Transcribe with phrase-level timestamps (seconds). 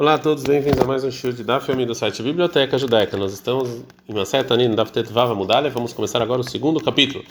[0.00, 3.18] Olá a todos, bem-vindos a mais um show de Daf do site Biblioteca Judaica.
[3.18, 7.22] Nós estamos em uma certa no Daf Tetvava Mudalha, vamos começar agora o segundo capítulo.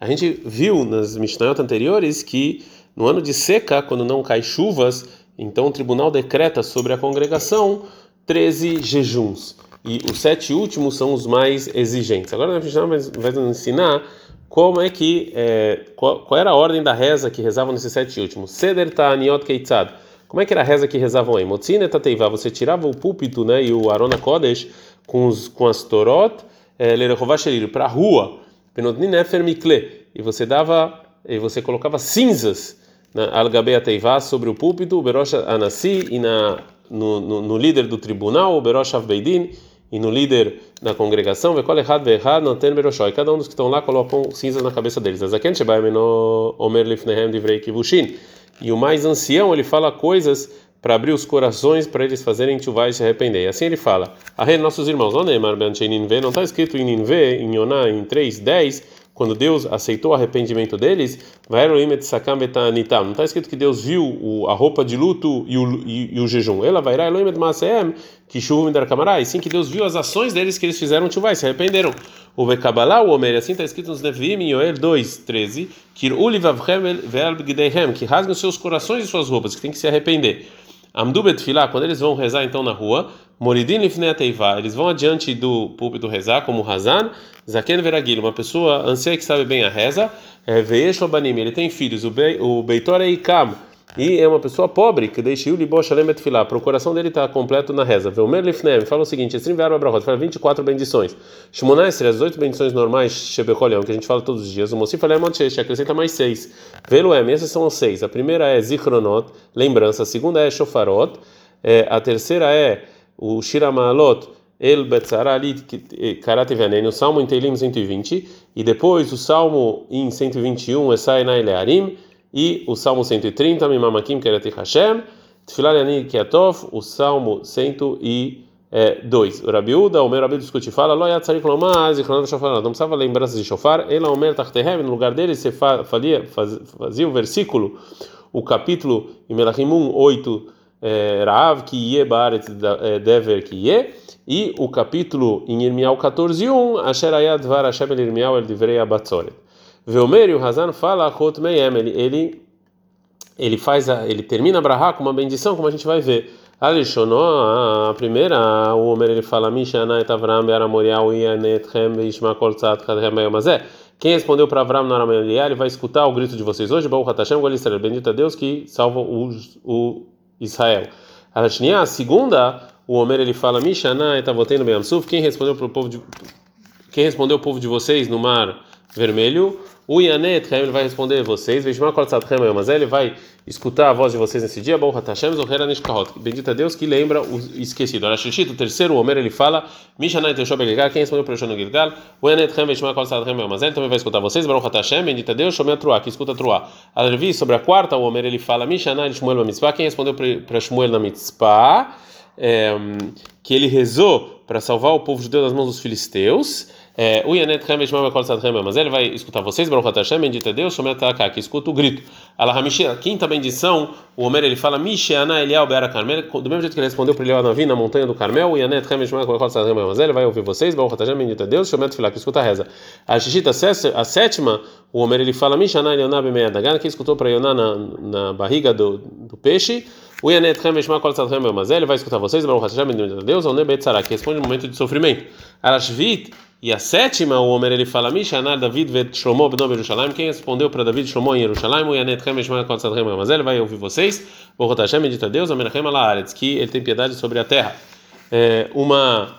[0.00, 2.66] A gente viu nas Mishnayot anteriores que
[2.96, 5.08] no ano de seca, quando não cai chuvas,
[5.38, 7.84] então o tribunal decreta sobre a congregação
[8.26, 9.56] 13 jejuns.
[9.84, 12.34] E os sete últimos são os mais exigentes.
[12.34, 14.02] Agora a Mishnah vai nos ensinar
[14.48, 18.18] como é que é, qual, qual, era a ordem da reza que rezavam nesses sete
[18.18, 18.50] últimos.
[18.50, 19.92] Seder Ta'aniot Keitzad
[20.28, 21.44] como é que era a reza que rezavam aí?
[21.44, 24.68] Motzine tateiva, você tirava o púlpito, né, e o Arona Kodesh
[25.06, 26.44] com os com as torot,
[26.78, 28.38] eh, lerochovashelir para a rua,
[28.74, 32.80] penotnin efer mikle, e você dava e você colocava cinzas
[33.14, 37.86] na algabeia teiva sobre o púlpito, o berosh anasi e na no, no, no, líder
[37.88, 39.50] do tribunal, o berosh avbeidin
[39.90, 43.12] e no líder da congregação, vekol errad ve'errad noten beroshoi.
[43.12, 45.22] Cada um dos que estão lá colocam cinzas na cabeça deles.
[45.22, 45.94] Azaken shebaim
[46.58, 48.16] omer lifnehem divrei kivushin.
[48.60, 52.88] E o mais ancião, ele fala coisas para abrir os corações para eles fazerem chuvá
[52.88, 53.44] e se arrepender.
[53.44, 58.04] E assim ele fala: Arre, nossos irmãos, não está escrito em Ninvé, em Yoná, em
[58.04, 58.82] 3:10,
[59.16, 61.18] quando Deus aceitou o arrependimento deles,
[63.02, 66.28] não está escrito que Deus viu a roupa de luto e o, e, e o
[66.28, 66.62] jejum.
[66.62, 66.98] Ela vai
[68.28, 68.42] que
[69.18, 71.94] e sim que Deus viu as ações deles que eles fizeram chuvá e se arrependeram.
[72.36, 75.70] O Bekabalá, o Homer, assim está escrito nos Neviim, em Yoel 2, 13,
[77.94, 80.46] que rasgam seus corações e suas roupas, que tem que se arrepender.
[80.96, 84.14] Amdu Betfilá, quando eles vão rezar então na rua, Moridin Lifnei
[84.56, 87.10] eles vão adiante do púlpito rezar, como Hazan,
[87.46, 90.10] Zaken Veragil, uma pessoa anciã que sabe bem a reza,
[90.46, 93.54] é, Veesh Banim, ele tem filhos, o Beitor Eikam,
[93.96, 97.28] e é uma pessoa pobre, que deixa o libo shalem etfilá, o coração dele estar
[97.28, 98.10] tá completo na reza.
[98.10, 101.16] Veomer lifnem, fala o seguinte, assim verbo abrahot, fala 24 bendições.
[101.52, 104.72] Shmonaesre, as 8 bendições normais, shebekolion, que a gente fala todos os dias.
[104.72, 106.52] O Mosif alemot shesh, acrescenta mais 6.
[106.88, 108.02] Veluem, essas são 6.
[108.02, 110.02] A primeira é zichronot, lembrança.
[110.02, 111.18] A segunda é shofarot.
[111.62, 112.84] É, a terceira é
[113.16, 115.54] o shiramalot, El Betzarali
[116.22, 121.24] Karat Veneno, o Salmo em Teilim 120, e depois o Salmo em 121 é Sai
[121.24, 121.96] Nailearim,
[122.36, 125.02] e o Salmo 130, Mimamakim Kereti Hashem,
[125.46, 129.42] Tfilah Yani Kiatov, o Salmo 102.
[129.42, 133.38] O Rabiuda, o meu Rabi discute fala, Lo Yatzarik Lomar, Zichronot Shofar, não precisava lembranças
[133.38, 137.78] de Shofar, Ela Omer Tachtehem, no lugar dele você fazia, fazia o versículo,
[138.30, 140.46] o capítulo em Melachim 1, 8,
[140.82, 142.44] é, Raav, que Ye Baret
[142.82, 143.94] é, Dever, que Ye,
[144.28, 148.78] e o capítulo em Irmial 14, 1, Asher Ayad Var Hashem El Irmial El Divrei
[148.78, 149.45] Abatzoret.
[149.86, 151.14] Veomer e o Hazan fala
[151.78, 152.42] ele, ele,
[153.38, 156.34] ele faz a, ele termina a brahá com uma bendição, como a gente vai ver.
[156.58, 162.82] Alishono, a primeira, o Homer ele fala Mishana et Avram be'aramorial yanetchem ve'ishma kol tzad
[162.82, 163.62] kadhem be'yamazé.
[163.98, 167.10] Quem respondeu para Avram no Aramorial, ele vai escutar o grito de vocês hoje, Baruch
[167.10, 169.30] HaTashem, Israel, bendito a Deus que salva o,
[169.64, 170.06] o
[170.40, 170.88] Israel.
[171.34, 175.90] A segunda, o Homer ele fala Mishana et avotenu be'amsuf, quem respondeu para o povo
[175.90, 176.00] de
[176.90, 178.64] quem respondeu o povo de vocês no mar
[178.94, 179.60] vermelho?
[179.88, 183.14] O Yanet, ele vai responder vocês, ele vai
[183.46, 184.76] escutar a voz de vocês nesse dia.
[186.16, 188.04] Bendito a Deus que lembra o esquecido.
[188.04, 189.64] Arashishit, o terceiro Homer, ele fala:
[189.96, 191.92] quem respondeu para o Shono Gilgal?
[192.20, 192.52] O Yanet,
[193.48, 194.44] mas ele também vai escutar vocês.
[194.44, 196.68] Baruch Hashem, bendito a Deus, Shomei Truá, que escuta Truá.
[196.92, 200.90] Alvi, sobre a quarta, o Homer, ele fala: Mishanai Shmuel Mitzpah, quem respondeu para Shmuel
[200.90, 201.96] na Mitzpah,
[202.36, 202.74] é,
[203.40, 206.68] que ele rezou para salvar o povo judeu das mãos dos filisteus.
[208.64, 211.74] Mas ele vai escutar vocês, Baruch Hashem, bendito é Deus, Shomet Taka, que escuta o
[211.74, 212.02] grito.
[212.38, 216.72] Alahamishi, a quinta bendição, o Homer ele fala, Misheana Elial Beara Carmel, do mesmo jeito
[216.72, 218.52] que ele respondeu para Elial Navi na montanha do Carmel,
[219.86, 222.42] mas ele vai ouvir vocês, Baruch Hashem, bendito é Deus, Shomet Filah, que escuta a
[222.42, 222.66] reza.
[223.06, 227.52] A Shishita, a sétima, o Homer ele fala, Misheana Elioná Bemeadagan, que escutou para Yoná
[227.52, 229.84] na, barriga do peixe,
[230.22, 233.44] o Yanet Hamesh Mamakol Sadhem, mas ele vai escutar vocês, Baruch Hashem, bendito é Deus,
[233.44, 235.26] o Nebet Sarah, que responde no momento de sofrimento.
[235.62, 236.32] Arashvit,
[236.62, 240.12] e a sétima, o Homer ele fala: Mishanar David vet Shlomo b'nom Yerushalayim.
[240.12, 241.86] Quem respondeu para David Shlomo em Yerushalayim?
[241.86, 244.26] O Yanet Hamesh Malakot Sadrem Mas ele vai ouvir vocês.
[244.56, 247.76] Borot Hashem, medita Deus, Amenachem Alaaretz, que ele tem piedade sobre a terra.
[248.32, 249.36] É, uma,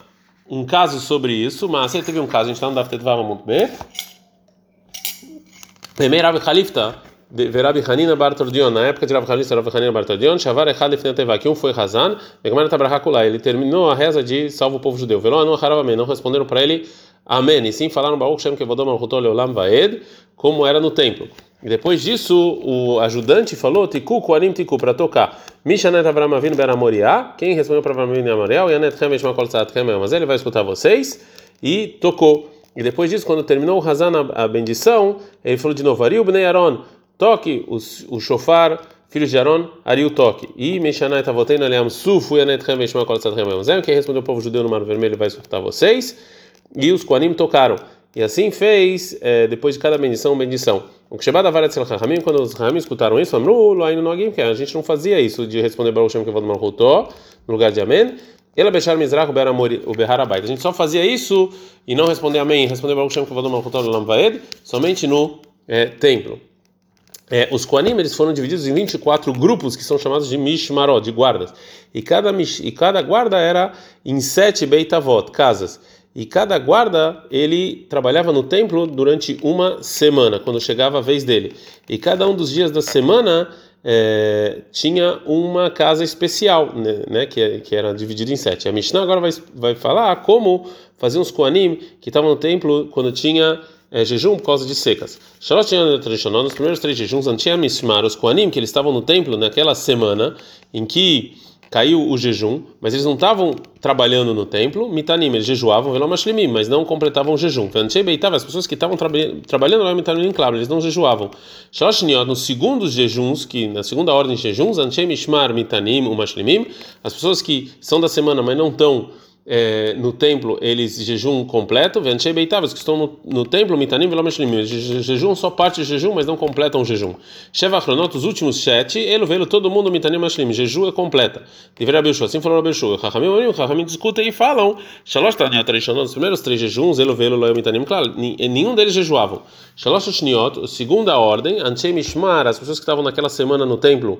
[0.47, 3.23] um caso sobre isso, mas ele teve um caso, a gente está no Daftet Vava
[3.23, 3.67] muito bem.
[5.95, 6.95] Primeiro, Rabi Khalifta,
[7.29, 11.49] Verabi Hanina Bartordion, na época de Rabi Khalifta, Rabi Hanina Bartordion, Shavar Echad Lefneteva, que
[11.49, 15.19] um foi Hazan, Megmar Tabrahakula, ele terminou a reza de salvo o povo judeu.
[15.19, 16.87] Veló não Haravamem, não responderam para ele
[17.27, 17.65] Amém.
[17.67, 20.01] E sim falaram Baruch Shem Kevodom Alchutol Leolam Vaed,
[20.35, 21.27] como era no templo.
[21.61, 25.43] E depois disso, o ajudante falou: Tiku, Kuarim Tiku, para tocar.
[25.65, 27.35] Mishanet Avram Avinu Ben Amoriá.
[27.37, 28.63] Quem respondeu para Avram Avinu Amoriá?
[28.63, 31.19] O Yanet Chemesh Makol Tzat Mas ele vai escutar vocês.
[31.61, 32.49] E tocou.
[32.75, 36.45] E depois disso, quando terminou o Hazan, a bendição, ele falou de novo: Ariu Bnei
[36.45, 36.83] Aaron,
[37.17, 37.77] toque o,
[38.09, 38.79] o shofar
[39.09, 40.49] filhos de Aaron, Ariu Toque.
[40.55, 43.81] E Meshanai Tavotei Naleam Sufu Yanetchem Veshma Kolatzatchem Yomzem.
[43.81, 46.17] Quem respondeu o povo judeu no Mar Vermelho vai escutar vocês.
[46.75, 47.77] E os Koanim tocaram.
[48.15, 50.83] E assim fez, é, depois de cada bendição, bendição.
[51.09, 54.53] O que chamava Varat Rahamim, quando os Rahamim escutaram isso, falaram, aí no que a
[54.53, 57.09] gente não fazia isso de responder Baruch Shem Kevod Malchutó,
[57.47, 58.15] no lugar de Amém.
[58.55, 60.43] Ela Bechar Mizrach, o Behar Abayt.
[60.43, 61.51] A gente só fazia isso
[61.87, 66.41] e não responder Amém, responder Baruch Shem Kevod Malchutó, no Lamvaed, somente no é, templo.
[67.29, 71.11] É, os Koanim eles foram divididos em 24 grupos que são chamados de Mishmarot, de
[71.11, 71.53] guardas.
[71.93, 73.73] E cada, e cada guarda era
[74.05, 75.79] em sete Beitavot, casas.
[76.15, 81.53] E cada guarda ele trabalhava no templo durante uma semana, quando chegava a vez dele.
[81.87, 83.49] E cada um dos dias da semana
[83.83, 88.67] é, tinha uma casa especial, né, né que, que, era dividida em sete.
[88.67, 93.11] A Mishnah agora vai, vai falar como fazer uns Koanim que estavam no templo quando
[93.11, 93.61] tinha
[93.91, 95.19] é, jejum por causa de secas.
[95.39, 95.69] Shalosh
[96.01, 99.73] tradicional, nos primeiros três jejuns, Antia Mismar, os Koanim, que eles estavam no templo naquela
[99.75, 100.35] semana
[100.73, 101.37] em que
[101.69, 106.67] caiu o jejum, mas eles não estavam trabalhando no templo, mitanim, eles jejuavam, velomashlimim, mas
[106.67, 107.69] não completavam o jejum.
[107.75, 109.09] Antia Beitava, as pessoas que estavam tra
[109.45, 111.29] trabalhando lá mitanim, eles não jejuavam.
[111.71, 115.51] Shalosh nos segundos jejuns, que na segunda ordem de jejuns, Mishmar,
[117.03, 119.09] as pessoas que são da semana, mas não estão
[119.49, 124.61] é, no templo eles jejum completo, Venchei Beitavas, que estão no, no templo, Mitanim Velomeshlim,
[124.65, 127.15] jejum só parte de jejum, mas não completam o jejum.
[127.53, 131.43] Sheva Chronot, os últimos sete, ele veio todo mundo Mitanim Mashlim, jejum é completa.
[131.79, 132.99] Livre Abishu, assim falou Abishu.
[132.99, 137.37] Chachamim Orim, Chachamim discutem e falam, Shalosh Tanya Trishonot, os primeiros três jejuns, ele veio
[137.37, 139.43] Loel Mitanim, claro, nenhum deles jejuavam.
[139.77, 144.19] Shalosh Shniot, segunda ordem, Anchei Mishmar, as pessoas que estavam naquela semana no templo,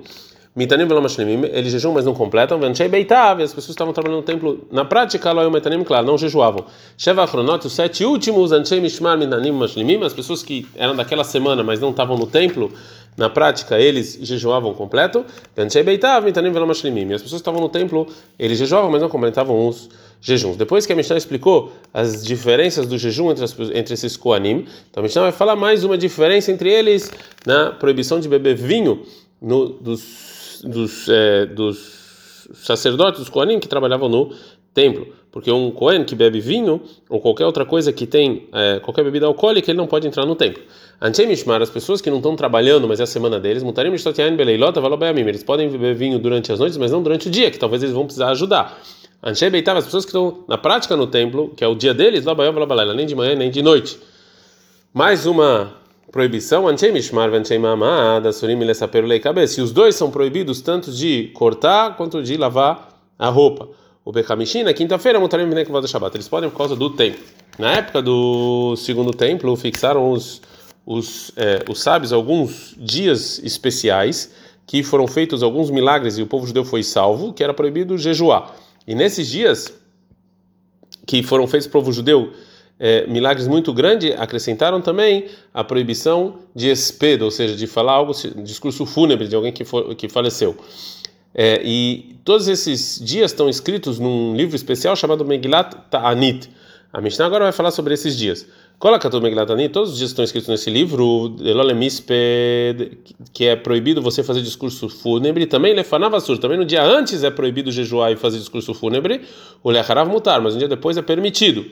[0.57, 2.59] Mitanim velomashlimim, eles jejuam, mas não completam.
[2.59, 4.65] Venchei beitav, as pessoas estavam trabalhando no templo.
[4.71, 6.65] Na prática, loyom mitanim, claro, não jejuavam.
[6.97, 11.63] Sheva achronot, os sete últimos, anchei mishmar mitanim mashlimim, as pessoas que eram daquela semana,
[11.63, 12.73] mas não estavam no templo,
[13.15, 15.23] na prática, eles jejuavam completo.
[15.55, 17.13] Venchei beitav, mitanim velomashlimim.
[17.13, 18.07] As pessoas estavam no templo,
[18.39, 19.87] eles jejuavam, mas não completavam os
[20.19, 20.57] jejuns.
[20.57, 25.01] Depois que a Mishnah explicou as diferenças do jejum entre, as, entre esses koanim, então
[25.01, 27.11] a Mishnah vai falar mais uma diferença entre eles
[27.45, 29.03] na proibição de beber vinho
[29.39, 34.33] no, dos dos, é, dos sacerdotes, dos Koanim, que trabalhavam no
[34.73, 35.07] templo.
[35.31, 39.25] Porque um Kohen que bebe vinho ou qualquer outra coisa que tem é, qualquer bebida
[39.25, 40.63] alcoólica, ele não pode entrar no templo.
[41.01, 43.91] Antemishmar, as pessoas que não estão trabalhando, mas é a semana deles, mutarim
[45.29, 47.93] eles podem beber vinho durante as noites, mas não durante o dia, que talvez eles
[47.93, 48.79] vão precisar ajudar.
[49.23, 52.23] Anshei as pessoas que estão na prática no templo, que é o dia deles,
[52.95, 53.99] nem de manhã nem de noite.
[54.93, 55.73] Mais uma
[56.11, 59.55] proibição, anchei mishmar, anchei mamada, surim lesaperulei cabeça.
[59.55, 63.69] Se os dois são proibidos tanto de cortar quanto de lavar a roupa.
[64.05, 66.15] O Bekamishin, na quinta-feira, mutarim vinekvod Shabbat.
[66.15, 67.19] Eles podem por causa do tempo.
[67.59, 70.41] Na época do segundo templo, fixaram os,
[70.85, 74.33] os, é, os sábios alguns dias especiais
[74.65, 78.55] que foram feitos alguns milagres e o povo judeu foi salvo, que era proibido jejuar.
[78.87, 79.73] E nesses dias
[81.05, 82.31] que foram feitos para o povo judeu
[82.79, 88.13] é, milagres muito grandes, acrescentaram também a proibição de espedo, ou seja, de falar algo,
[88.43, 90.55] discurso fúnebre de alguém que, for, que faleceu.
[91.33, 96.49] É, e todos esses dias estão escritos num livro especial chamado Megilat Ta'anit.
[96.91, 98.47] A Mishnah agora vai falar sobre esses dias.
[98.79, 101.35] Coloca todo Megilat Ta'anit, todos os dias estão escritos nesse livro,
[103.33, 107.71] que é proibido você fazer discurso fúnebre, também Lefanavasur, também no dia antes é proibido
[107.71, 109.21] jejuar e fazer discurso fúnebre,
[109.63, 111.65] o Lecharav mutar, mas um dia depois é permitido.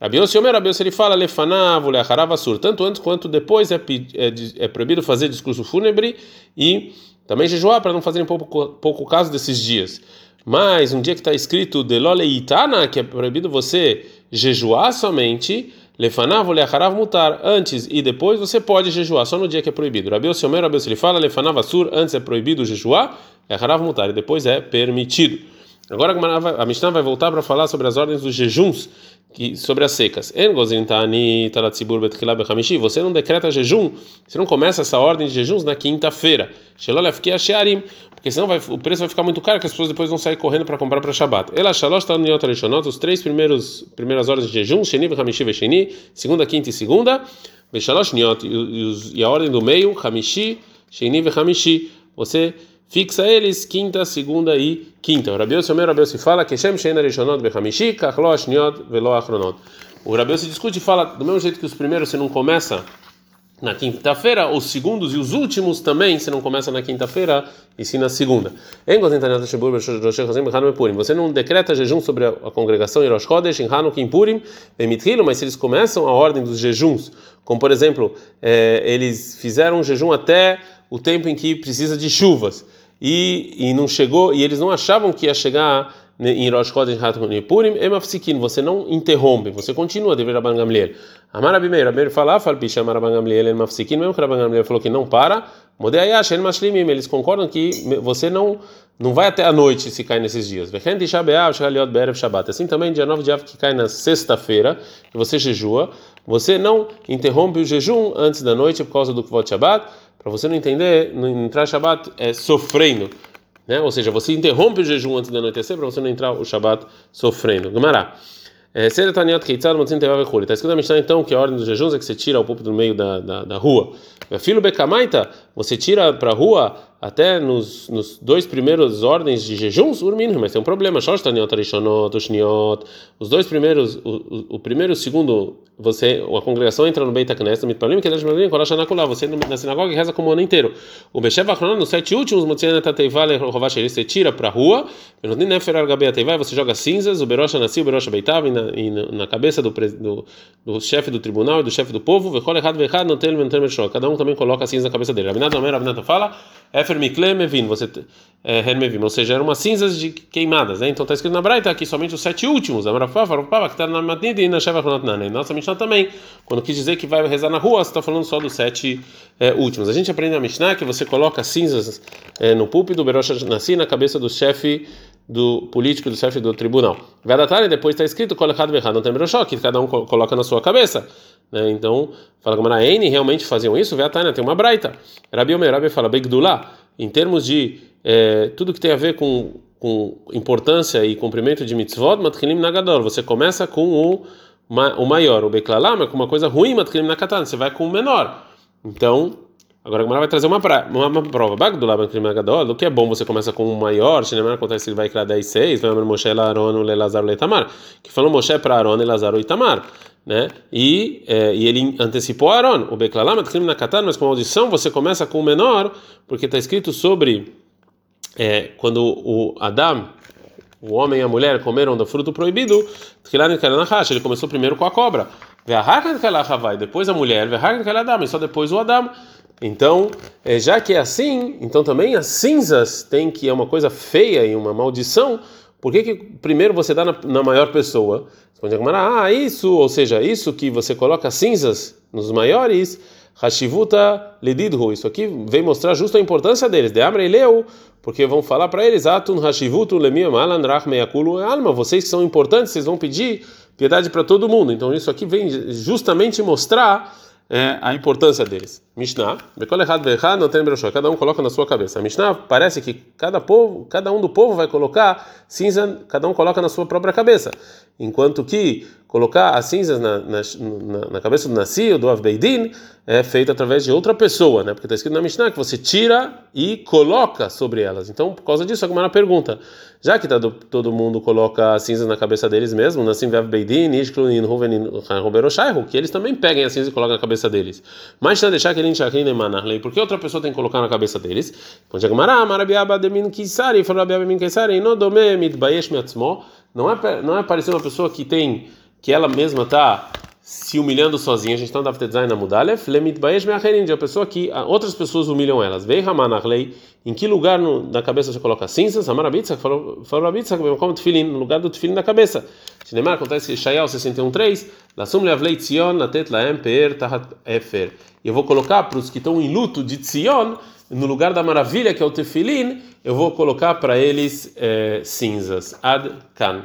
[0.00, 4.32] Rabiossi Omer, Rabiossi ele fala, Lefanav, Leacharav Asur, tanto antes quanto depois é, é,
[4.64, 6.14] é, proibido fazer discurso fúnebre
[6.56, 6.92] e
[7.26, 10.00] também jejuar para não fazerem pouco, pouco caso desses dias.
[10.44, 16.48] Mas um dia que está escrito Delole Itana, que é proibido você jejuar somente, Lefanav,
[16.52, 20.10] Leacharav Mutar, antes e depois você pode jejuar, só no dia que é proibido.
[20.10, 23.18] Rabiossi Omer, Rabiossi ele fala, Lefanav Asur, antes é proibido jejuar,
[23.50, 25.57] Leacharav Mutar, e depois é permitido.
[25.90, 26.12] Agora
[26.58, 28.90] a Mishnah vai voltar para falar sobre as ordens dos jejuns
[29.32, 30.32] que, sobre as secas.
[32.80, 33.92] Você não decreta jejum,
[34.26, 36.50] você não começa essa ordem de jejuns na quinta-feira.
[38.10, 40.36] Porque senão vai, o preço vai ficar muito caro que as pessoas depois vão sair
[40.36, 41.52] correndo para comprar para Shabbat.
[41.54, 42.04] Ela Shalosh
[42.84, 47.22] os três primeiros primeiras ordens de jejum, Sheni, Hamishi e Sheni, segunda, quinta e segunda.
[47.80, 50.58] Shalosh Niot, e a ordem do meio, Hamishi,
[50.90, 51.92] Sheni e Hamishi.
[52.16, 52.52] Você
[52.88, 55.32] fixa eles quinta, segunda e quinta.
[55.32, 59.58] O Rabiose Omer Rabiose fala que Shem Shein Arishonot Bechamishi, Kachlo Ashniot Velo Achronot.
[60.04, 62.84] O Rabiose discute e fala do mesmo jeito que os primeiros você não começa
[63.60, 67.44] na quinta-feira, os segundos e os últimos também, você não começa na quinta-feira
[67.76, 68.52] e sim na segunda.
[70.94, 74.42] Você não decreta jejum sobre a congregação em Rosh Chodesh, em Hanukkah, em Purim,
[75.24, 77.10] mas se eles começam a ordem dos jejuns,
[77.44, 82.08] como por exemplo, é, eles fizeram um jejum até o tempo em que precisa de
[82.08, 82.64] chuvas.
[83.00, 87.28] E, e não chegou, e eles não achavam que ia chegar em Rosh Chodesh Hatun
[87.42, 90.90] Purim, Emafsikin, você não interrompe, você continua a dever Rabban Gamliel.
[91.32, 94.82] Amar Abimeir, Abimeir fala, fala, Pisha Amar Rabban Gamliel, Emafsikin, mesmo que Rabban Gamliel falou
[94.82, 95.46] que não para,
[95.78, 97.70] Modeayash, El Mashlimim, eles concordam que
[98.02, 98.58] você não
[98.98, 100.72] não vai até a noite se cai nesses dias.
[102.48, 104.76] Assim também, dia 9 de Av, que cai na sexta-feira,
[105.12, 105.90] que você jejua,
[106.26, 109.86] você não interrompe o jejum antes da noite por causa do Kvot Shabbat,
[110.28, 113.08] para você não entender, não entrar Shabbat é sofrendo.
[113.66, 113.80] Né?
[113.80, 116.86] Ou seja, você interrompe o jejum antes da anoitecer para você não entrar o Shabat
[117.10, 117.70] sofrendo.
[117.70, 118.14] Gamará.
[118.74, 118.86] É,
[120.44, 122.44] Está escrito na Mishnah então que a ordem dos jejuns é que você tira o
[122.44, 123.92] púlpito do meio da, da, da rua.
[124.38, 130.02] Filho Becamaita, você tira para a rua até nos, nos dois primeiros ordens de jejuns,
[130.02, 130.98] urmino, mas tem um problema.
[130.98, 131.06] Os
[133.28, 137.30] dois primeiros, o, o, o primeiro e o segundo, você, a congregação entra no Beit
[137.30, 140.74] HaKnesset, Mitpalim, que você na sinagoga reza como o ano inteiro.
[141.12, 144.88] O Beshev Achronon, nos sete últimos, você tira para a rua,
[145.22, 150.24] você joga cinzas, o Berosha nasceu, o Berosha Beitav, e na, cabeça do, do,
[150.66, 154.92] do chefe do tribunal e do chefe do povo, cada um também coloca cinza na
[154.92, 155.28] cabeça dele.
[155.28, 156.36] Rabinata fala,
[156.72, 156.98] Efer
[158.44, 158.60] é,
[159.04, 160.88] ou seja, eram umas cinzas de queimadas, né?
[160.88, 162.86] Então está escrito na Braita aqui somente os sete últimos,
[163.68, 164.00] que está na
[165.16, 165.28] e.
[165.28, 166.08] Nossa Mishnah também,
[166.44, 169.00] quando quis dizer que vai rezar na rua, você está falando só dos sete
[169.40, 169.88] é, últimos.
[169.88, 172.00] A gente aprende na Mishnah que você coloca cinzas
[172.38, 174.86] é, no púlpito, Berosha Nassi, na cabeça do chefe
[175.28, 176.96] do político, do chefe do tribunal.
[177.22, 179.12] Vedatar, depois está escrito, colocado errado, não tem
[179.46, 181.06] que cada um coloca na sua cabeça.
[181.52, 181.70] Né?
[181.70, 184.94] Então, fala como a N realmente faziam isso, Vedatar, tem uma braita.
[185.32, 189.60] Rabi Omer, Rabi fala, Begdulá, em termos de é, tudo que tem a ver com,
[189.78, 194.26] com importância e cumprimento de mitzvot, matchilim nagador, você começa com o,
[194.70, 198.46] o maior, o Beklalam, com uma coisa ruim, matchilim nakatan, você vai com o menor.
[198.82, 199.47] Então,
[199.88, 201.56] Agora a Gemara vai trazer uma, pra, uma, uma prova.
[202.70, 205.24] O que é bom, você começa com o maior, Shinemar acontece que ele vai criar
[205.24, 207.68] 10, 6, vai Moshe, Aaron, Lelazar, Leitamar,
[208.02, 209.82] que falou Moshe para Aaron, Elazar, Itamar,
[210.26, 210.48] né?
[210.70, 214.90] E, é, e ele antecipou Aaron, o Beklalam, na Katan, mas com a audição você
[214.90, 215.90] começa com o menor,
[216.26, 217.54] porque está escrito sobre
[218.36, 220.10] é, quando o Adam,
[220.82, 222.86] o homem e a mulher comeram do fruto proibido,
[223.32, 225.28] ele começou primeiro com a cobra.
[226.78, 227.48] Depois a mulher,
[228.26, 229.10] só depois o Adam.
[229.60, 230.10] Então,
[230.44, 234.44] é, já que é assim, então também as cinzas têm que é uma coisa feia
[234.46, 235.40] e uma maldição.
[235.80, 238.26] Por que, que primeiro você dá na, na maior pessoa?
[238.52, 243.00] Responde a ah, isso, ou seja, isso que você coloca cinzas nos maiores,
[243.40, 244.92] Hashivuta Ledidhu.
[244.92, 246.90] Isso aqui vem mostrar justo a importância deles.
[246.90, 247.64] De Amra e Leu,
[248.02, 251.72] porque vão falar para eles: Atun Hashivutu Lemiyam Alandrach Meakulu Alma.
[251.72, 253.46] Vocês que são importantes, vocês vão pedir
[253.76, 254.72] piedade para todo mundo.
[254.72, 257.16] Então isso aqui vem justamente mostrar
[257.50, 258.82] é, a importância deles.
[258.94, 259.38] Mishnah,
[260.92, 261.98] cada um coloca na sua cabeça.
[261.98, 266.34] A Mishnah parece que cada povo, cada um do povo vai colocar cinza, cada um
[266.34, 267.50] coloca na sua própria cabeça,
[267.98, 270.42] enquanto que colocar as cinzas na, na,
[271.10, 272.72] na cabeça do Nasi ou do Avbeidin
[273.06, 274.74] é feito através de outra pessoa, né?
[274.74, 278.10] Porque está escrito na Mishnah que você tira e coloca sobre elas.
[278.10, 279.58] Então, por causa disso, alguma pergunta:
[280.02, 283.94] já que tá do, todo mundo coloca as cinzas na cabeça deles mesmo, Nassim Avbeidin,
[283.94, 284.90] Ishklunin, Ruvenin,
[285.22, 287.82] Ruberoshaihu, que eles também peguem as cinzas e colocam na cabeça deles.
[288.20, 289.34] Mas não deixar que ele enxergue nem
[289.80, 291.54] porque outra pessoa tem que colocar na cabeça deles.
[291.88, 292.02] Quando
[295.90, 296.44] miatzmo.
[296.74, 298.68] Não é não é parecer uma pessoa que tem
[299.00, 300.10] que ela mesma está
[300.48, 303.92] se humilhando sozinha, a gente está no Daf Design na Mudalef, Lemit Baesh Meacherin, de
[303.92, 305.84] uma pessoa que outras pessoas humilham elas.
[305.84, 306.74] Vei Ramanarlei,
[307.04, 309.10] em que lugar no, na cabeça você coloca cinzas?
[309.10, 312.46] Amarabitza, falou Abitzak, como tefilin, no lugar do tefilin na cabeça.
[312.86, 317.92] Shinemar, acontece Shayal 61.3, Lasum Leavlei Tzion, Natet Laem Peer Tahat Efer.
[318.24, 320.56] Eu vou colocar para os que estão em luto de Tzion,
[320.90, 325.78] no lugar da maravilha que é o tefilin, eu vou colocar para eles é, cinzas.
[325.82, 326.62] Ad Kan.